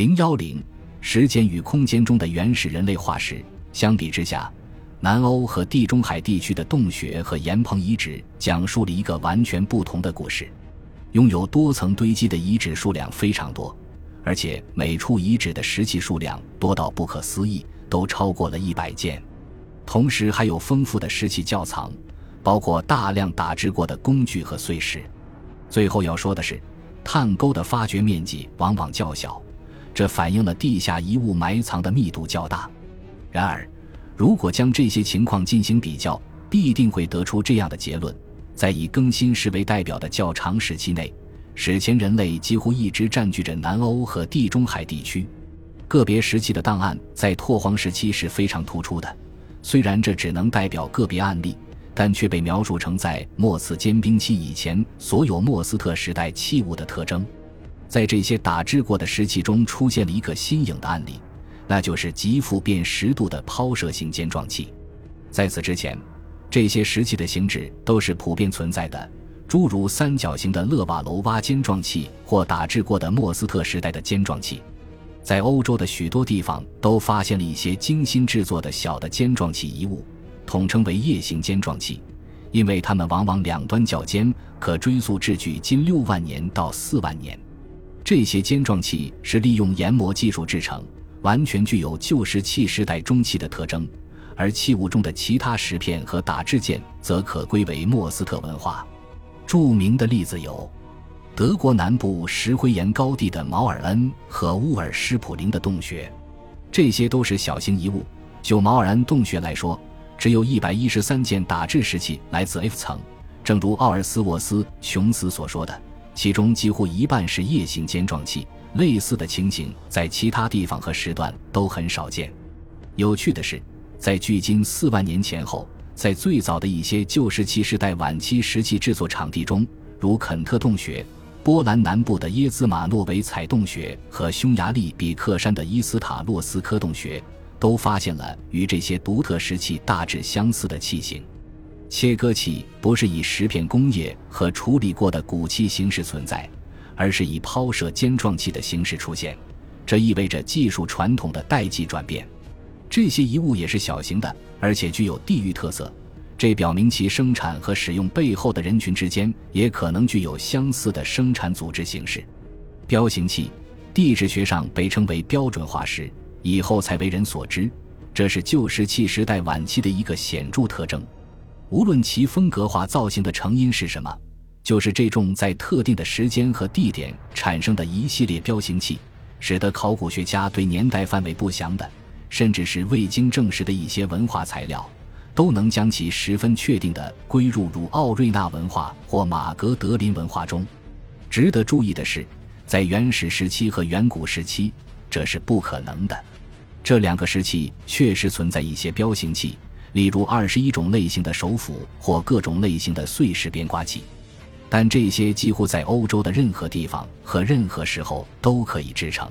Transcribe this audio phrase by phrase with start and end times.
[0.00, 0.64] 零幺零，
[1.02, 3.44] 时间与空间中的原始人类化石。
[3.70, 4.50] 相比之下，
[4.98, 10.50] 南欧和地中海地区的洞穴和岩棚遗址讲述了一个完全不同的故事。
[11.12, 13.76] 拥有多层堆积的遗址数量非常多，
[14.24, 19.22] 而且每处遗址的石器数量多到不可思议，都超过了一百件。
[19.84, 21.92] 同时，还有丰富的石器窖藏，
[22.42, 25.02] 包括大量打制过的工具和碎石。
[25.68, 26.58] 最后要说的是，
[27.04, 29.38] 探沟的发掘面积往往较小。
[30.00, 32.66] 这反映了地下遗物埋藏的密度较大。
[33.30, 33.68] 然而，
[34.16, 36.18] 如果将这些情况进行比较，
[36.48, 38.16] 必定会得出这样的结论：
[38.54, 41.12] 在以更新石为代表的较长时期内，
[41.54, 45.26] 史前人类几乎一直占据着南欧和地中海地区。
[45.86, 49.16] 个别时期的档案在拓荒时期是非常突出的，
[49.60, 51.58] 虽然这只能代表个别案例，
[51.92, 57.22] 但却被描述成在末次坚冰期以前所有莫斯特时代器物的特征。
[57.90, 61.20] 在这些打制过的石器中，出现了一个新颖的案例，
[61.66, 64.72] 那就是极富辨识度的抛射性尖状器。
[65.28, 65.98] 在此之前，
[66.48, 69.10] 这些石器的形制都是普遍存在的，
[69.48, 74.62] 诸如三角形的勒瓦楼挖尖状器或打制过的莫斯特时代的尖状器。
[75.20, 80.04] 在欧洲的许多地方都发现了一些精心制作的小的尖状器遗物，
[80.46, 82.00] 统称为叶形尖状器，
[82.52, 87.36] 因为它们往往两端较尖，可追溯至距今六万年到四万年。
[88.02, 90.84] 这些尖状器是利用研磨技术制成，
[91.22, 93.86] 完全具有旧石器时代中期的特征，
[94.34, 98.86] 而器物中的其他石片和打制件则可归为莫斯特文化。
[99.46, 100.68] 著名的例子有
[101.36, 106.12] 德国南部石灰岩高地的毛尔恩和乌尔施普林的洞穴，
[106.72, 108.04] 这些都是小型遗物。
[108.42, 109.78] 就毛尔恩洞穴来说，
[110.16, 112.98] 只有一百一十三件打制石器来自 F 层，
[113.44, 115.82] 正如奥尔斯沃斯·琼斯所说的。
[116.20, 122.30] 其中几乎一半是叶形尖状器，类似的情形在其他地方和时段都很少见。
[122.94, 123.58] 有趣的是，
[123.98, 129.66] 在距今四万年前后，在最早的一些旧石器时代晚期石器制作场地中，
[129.98, 131.02] 如肯特洞穴、
[131.42, 137.24] 波兰南部的耶兹马诺维采洞穴和匈牙利比克山的伊斯塔洛斯科洞穴，
[137.58, 141.24] 都发现了与这些独特石器大致相似的器型。
[141.90, 146.48] 切割器不是以石片工业和处理过的骨器形式存在，
[146.94, 149.36] 而是以抛射尖状器的形式出现。
[149.84, 152.26] 这意味着技术传统的代际转变。
[152.88, 155.92] 这些遗物也是小型的，而且具有地域特色，
[156.38, 162.24] 这表明其生产和使用背后的人群之间也可能具有相似的生产组织形式。
[162.86, 163.50] 标形器，
[163.92, 166.08] 地质学上被称为标准化石，
[166.42, 167.68] 以后才为人所知。
[168.14, 171.04] 这是旧石器时代晚期的一个显著特征。
[171.70, 174.12] 无论其风格化造型的成因是什么，
[174.60, 178.98] 就是这种在特定的时间和地点产生的一系列标形器，
[179.38, 181.88] 使得考古学家对年代范围不详的，
[182.28, 184.84] 甚至是未经证实的一些文化材料，
[185.32, 190.66] 都能将其十分确定地归入如奥瑞纳文化或马格德林文化中。
[191.30, 192.26] 值得注意的是，
[192.66, 194.72] 在原始时期和远古时期，
[195.08, 196.24] 这是不可能的。
[196.82, 199.56] 这两个时期确实存在一些标形器。
[199.92, 204.02] 例如二十一种类型的手斧或各种类型的碎石边刮器，
[204.68, 209.28] 但这些几乎在欧洲的任何地方和任何时候都可以制成。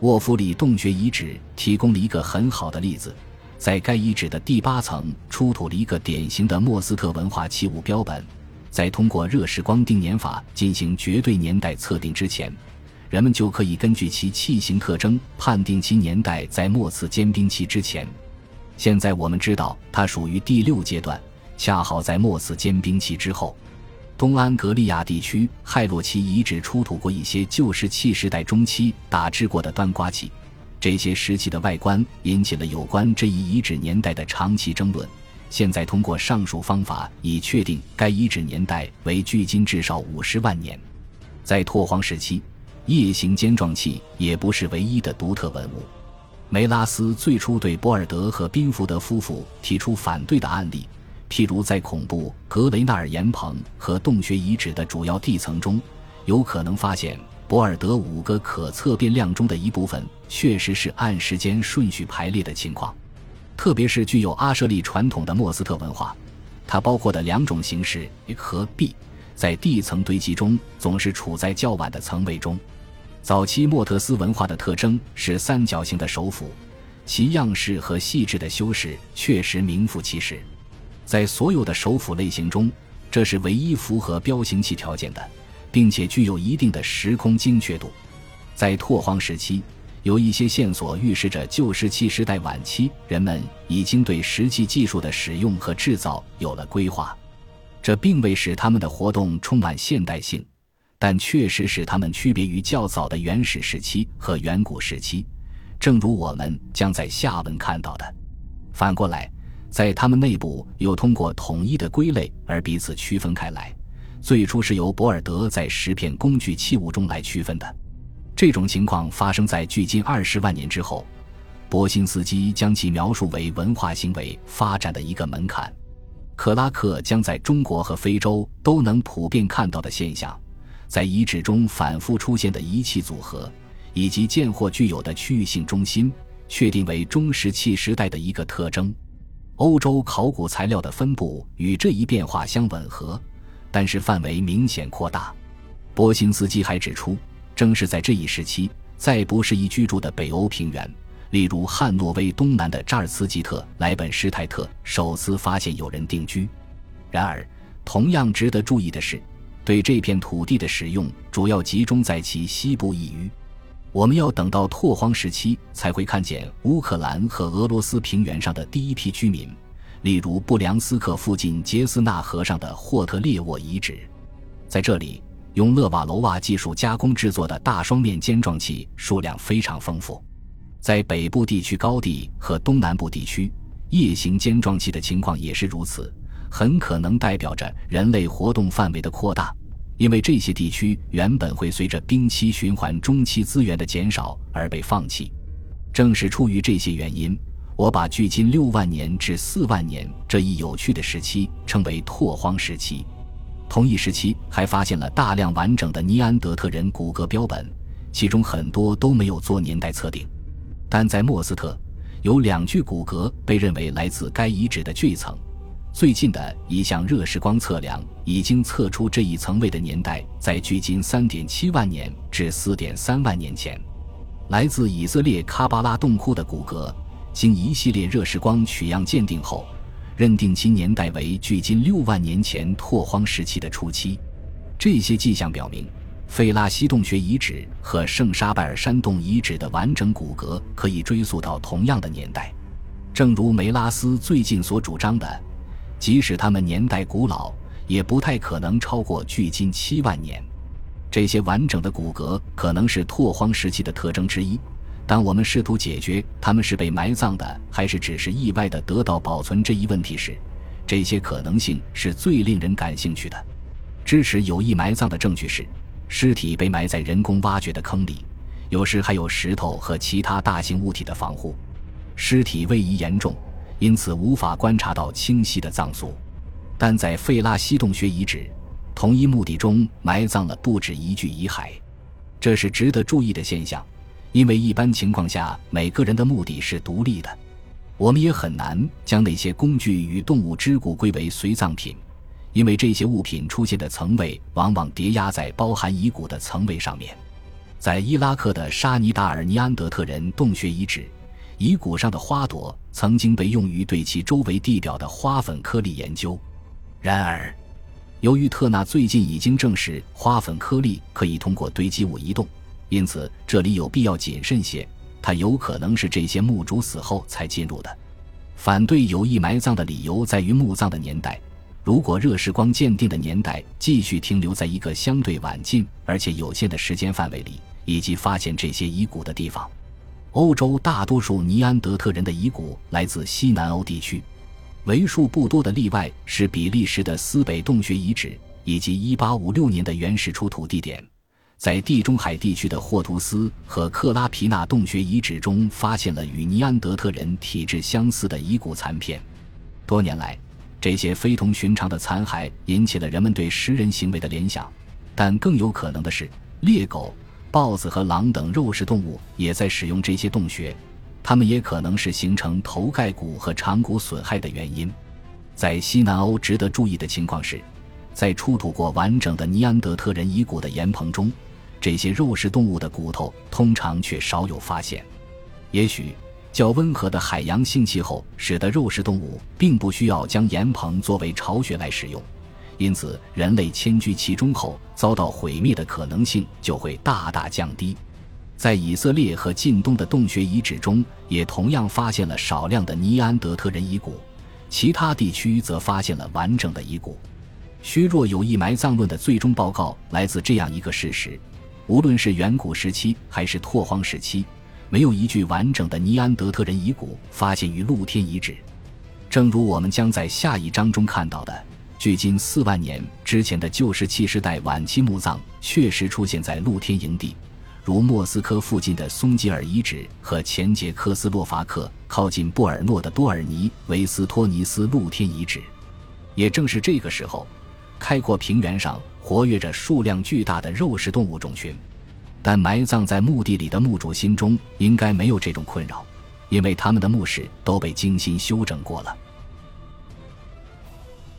[0.00, 3.14] 沃夫里洞穴遗址提供了一个很好的例子，
[3.58, 8.24] 在该遗址的第八层出土了一个典型的莫斯特文化器物标本。
[8.70, 12.50] 在通过热释光定年法进行绝对年代测定之前，
[13.10, 18.06] 人们就可以根据其器型特征判定其年代在末次坚冰期之前。
[18.80, 21.20] 现在我们知道，它属于第六阶段，
[21.58, 23.54] 恰好在末次坚冰期之后。
[24.16, 30.32] 东安格利亚地区亥洛奇遗址出土过一些旧石器时代中期打制过的端刮器，
[30.80, 35.06] 这些石器的外观引起了有关这一遗址年代的长期争论。
[35.50, 40.80] 现在通过上述方法已确定该遗址年代为距今至少五十万年。
[41.44, 42.40] 在拓荒时期，
[42.86, 45.82] 叶形尖状器也不是唯一的独特文物。
[46.52, 50.84] 梅拉斯最初对博尔德和宾福德夫妇提出反对的案例，
[51.28, 55.80] 譬如在恐怖格雷纳尔岩棚和洞穴遗址的主要地层中，
[56.24, 57.16] 有可能发现
[57.46, 62.92] 博尔德五个可测变量中的一部分确实是按时间顺序排列的情况，
[63.56, 66.16] 特别是具有阿舍利传统的莫斯特文化，
[66.66, 68.96] 它包括的两种形式 A 和 B，
[69.36, 72.58] 在地层堆积中总是处在较晚的层位中。
[73.22, 76.50] 早期莫特斯文化的特征是三角形的手斧，
[77.04, 80.40] 其样式和细致的修饰确实名副其实。
[81.04, 82.70] 在所有的手斧类型中，
[83.10, 85.22] 这是唯一符合标形器条件的，
[85.70, 87.90] 并且具有一定的时空精确度。
[88.54, 89.62] 在拓荒时期，
[90.02, 97.16] 有一些线索预示着旧石器时代晚期人们已经对石器技术的使用和制造有了规划，
[97.82, 100.44] 这并未使他们的活动充满现代性，
[101.00, 105.24] 但确实使它们区别于较早的原始时期和远古时期，
[105.78, 108.14] 正如我们将在下文看到的。
[108.74, 109.28] 反过来，
[109.70, 113.74] 在它们内部又通过统一的归类而彼此区分开来，
[114.20, 117.76] 最初是由博尔德在十片工具器物中来区分的。
[118.36, 121.06] 这种情况发生在距今二十万年之后，
[121.70, 125.72] 波辛斯基将其描述为文化行为发展的一个门槛。
[126.36, 130.38] 克拉克将在中国和非洲都能普遍看到的现象，
[130.90, 133.50] 在遗址中反复出现的仪器组合，
[133.94, 136.12] 以及建货具有的区域性中心，
[136.48, 138.92] 确定为中石器时代的一个特征。
[139.54, 143.22] 欧洲考古材料的分布与这一变化相吻合，
[143.70, 145.32] 但是范围明显扩大。
[145.94, 147.16] 波辛斯基还指出。
[147.54, 150.90] 正是在这一时期，在不适宜居住的北欧平原，
[151.28, 156.48] 例如汉诺威东南的扎尔茨吉特莱本施泰特，首次发现有人定居。
[157.10, 157.46] 然而，
[157.84, 159.22] 同样值得注意的是，
[159.70, 163.30] 对这片土地的使用主要集中在其西部一隅。
[163.92, 169.48] 我们要等到拓荒时期才会看见乌克兰和俄罗斯平原上的第一批居民，
[170.02, 173.96] 例如布良斯克附近杰斯纳河上的霍特列沃遗址，
[174.66, 175.22] 在这里。
[175.54, 180.20] 用勒瓦罗瓦技术加工制作的大双面尖状器数量非常丰富，
[180.80, 183.52] 在北部地区高地和东南部地区，
[183.90, 186.12] 叶形尖状器的情况也是如此，
[186.50, 189.52] 很可能代表着人类活动范围的扩大，
[190.00, 195.30] 因为这些地区原本会随着冰期循环中期资源的减少而被放弃。
[195.92, 197.38] 正是出于这些原因，
[197.76, 203.04] 我把距今六万年至四万年这一有趣的时期称为拓荒时期。
[203.68, 207.70] 同一时期还发现了大量完整的尼安德特人骨骼标本，
[208.10, 210.26] 其中很多都没有做年代测定。
[210.88, 211.78] 但在莫斯特，
[212.22, 215.36] 有两具骨骼被认为来自该遗址的锯层。
[215.92, 223.78] 最近的一项热释光测量已经测出这一层位的年代在距今3.7万年至4.3万年前。
[224.50, 226.94] 来自以色列喀巴拉洞窟的骨骼，
[227.32, 229.66] 经一系列热释光取样鉴定后。
[230.16, 234.18] 认定其年代为距今六万年前拓荒时期的初期，
[234.78, 235.86] 这些迹象表明，
[236.28, 242.52] 费拉西洞穴遗址和圣沙拜尔山洞遗址的完整骨骼可以追溯到同样的年代。
[243.14, 245.40] 正如梅拉斯最近所主张的，
[246.00, 247.52] 即使它们年代古老，
[247.86, 250.42] 也不太可能超过距今七万年。
[251.10, 254.58] 这些完整的骨骼可能是拓荒时期的特征之一。
[255.06, 260.36] 当我们试图解决他们是被埋葬的，还是只是意外的得到保存这一问题时，
[260.86, 263.36] 这些可能性是最令人感兴趣的。
[264.04, 265.66] 支持有意埋葬的证据是，
[266.08, 268.24] 尸体被埋在人工挖掘的坑里，
[268.68, 271.54] 有时还有石头和其他大型物体的防护。
[272.14, 273.34] 尸体位移严重，
[273.80, 276.14] 因此无法观察到清晰的葬俗。
[276.78, 278.48] 但在费拉西洞穴遗址，
[278.94, 281.70] 同一墓地中埋葬了不止一具遗骸，
[282.38, 283.84] 这是值得注意的现象。
[284.32, 287.38] 因为一般情况下，每个人的墓地是独立的，
[287.96, 291.96] 我们也很难将那些工具与动物肢骨归为随葬品，
[292.52, 297.14] 因为这些物品出现的层位往往叠压在包含遗骨的层位上面。
[297.78, 301.08] 在伊拉克的沙尼达尔尼安德特人洞穴遗址，
[301.60, 306.40] 遗骨上的花朵曾经被用于对其周围地表的花粉颗粒研究。
[307.02, 307.54] 然而，
[308.22, 312.48] 由于特纳最近已经证实花粉颗粒可以通过堆积物移动。
[312.88, 314.88] 因此，这里有必要谨慎些。
[315.20, 317.98] 它有可能是这些墓主死后才进入的。
[318.56, 321.38] 反对有意埋葬的理由在于墓葬的年代。
[321.84, 329.70] 如果热释光鉴定的年代继续停留在一个相对晚近而且有限的时间范围里，以及发现这些遗骨的地方，
[330.32, 334.22] 欧洲大多数尼安德特人的遗骨来自西南欧地区，
[334.84, 341.04] 为数不多的例外是比利时的斯北洞穴遗址以及1856年的原始出土地点。
[341.56, 349.20] 在地中海地区的霍图斯和克拉皮纳洞穴遗址中，发现了与尼安德特人体质相似的遗骨残片。
[349.84, 350.38] 多年来，
[350.80, 354.72] 这些非同寻常的残骸引起了人们对食人行为的联想，
[355.16, 357.12] 但更有可能的是，猎狗、
[357.50, 360.74] 豹子和狼等肉食动物也在使用这些洞穴，
[361.22, 364.92] 它们也可能是形成头盖骨和长骨损害的原因。
[365.56, 367.60] 在西南欧，值得注意的情况是，
[368.14, 371.30] 在出土过完整的尼安德特人遗骨的岩棚中。
[371.80, 375.04] 这些肉食动物的骨头通常却少有发现。
[375.70, 376.14] 也许
[376.52, 382.22] 较温和的海洋性气候使得肉食动物并不需要将岩棚作为巢穴来使用，
[382.80, 387.94] 因此人类迁居其中后遭到毁灭的可能性就会大大降低。
[388.56, 394.14] 在以色列和近东的洞穴遗址中，也同样发现了少量的尼安德特人遗骨，
[394.70, 397.18] 其他地区则发现了完整的遗骨。
[397.82, 401.38] 削弱有意埋葬论的最终报告来自这样一个事实：
[401.86, 404.46] 无论是远古时期还是拓荒时期，
[404.88, 408.56] 没有一具完整的尼安德特人遗骨发现于露天遗址。
[409.28, 411.64] 正如我们将在下一章中看到的，
[412.00, 417.36] 距今四万年之前的旧石器时代晚期墓葬确实出现在露天营地。
[417.84, 425.60] 如莫斯科附近的松吉尔遗址和前捷克斯洛伐克靠近布尔诺的多尔尼维斯托尼斯露天遗址，
[426.34, 427.46] 也正是这个时候，
[427.98, 431.76] 开阔平原上活跃着数量巨大的肉食动物种群。
[432.40, 436.02] 但埋葬在墓地里的墓主心中应该没有这种困扰，
[436.48, 439.14] 因为他们的墓室都被精心修整过了。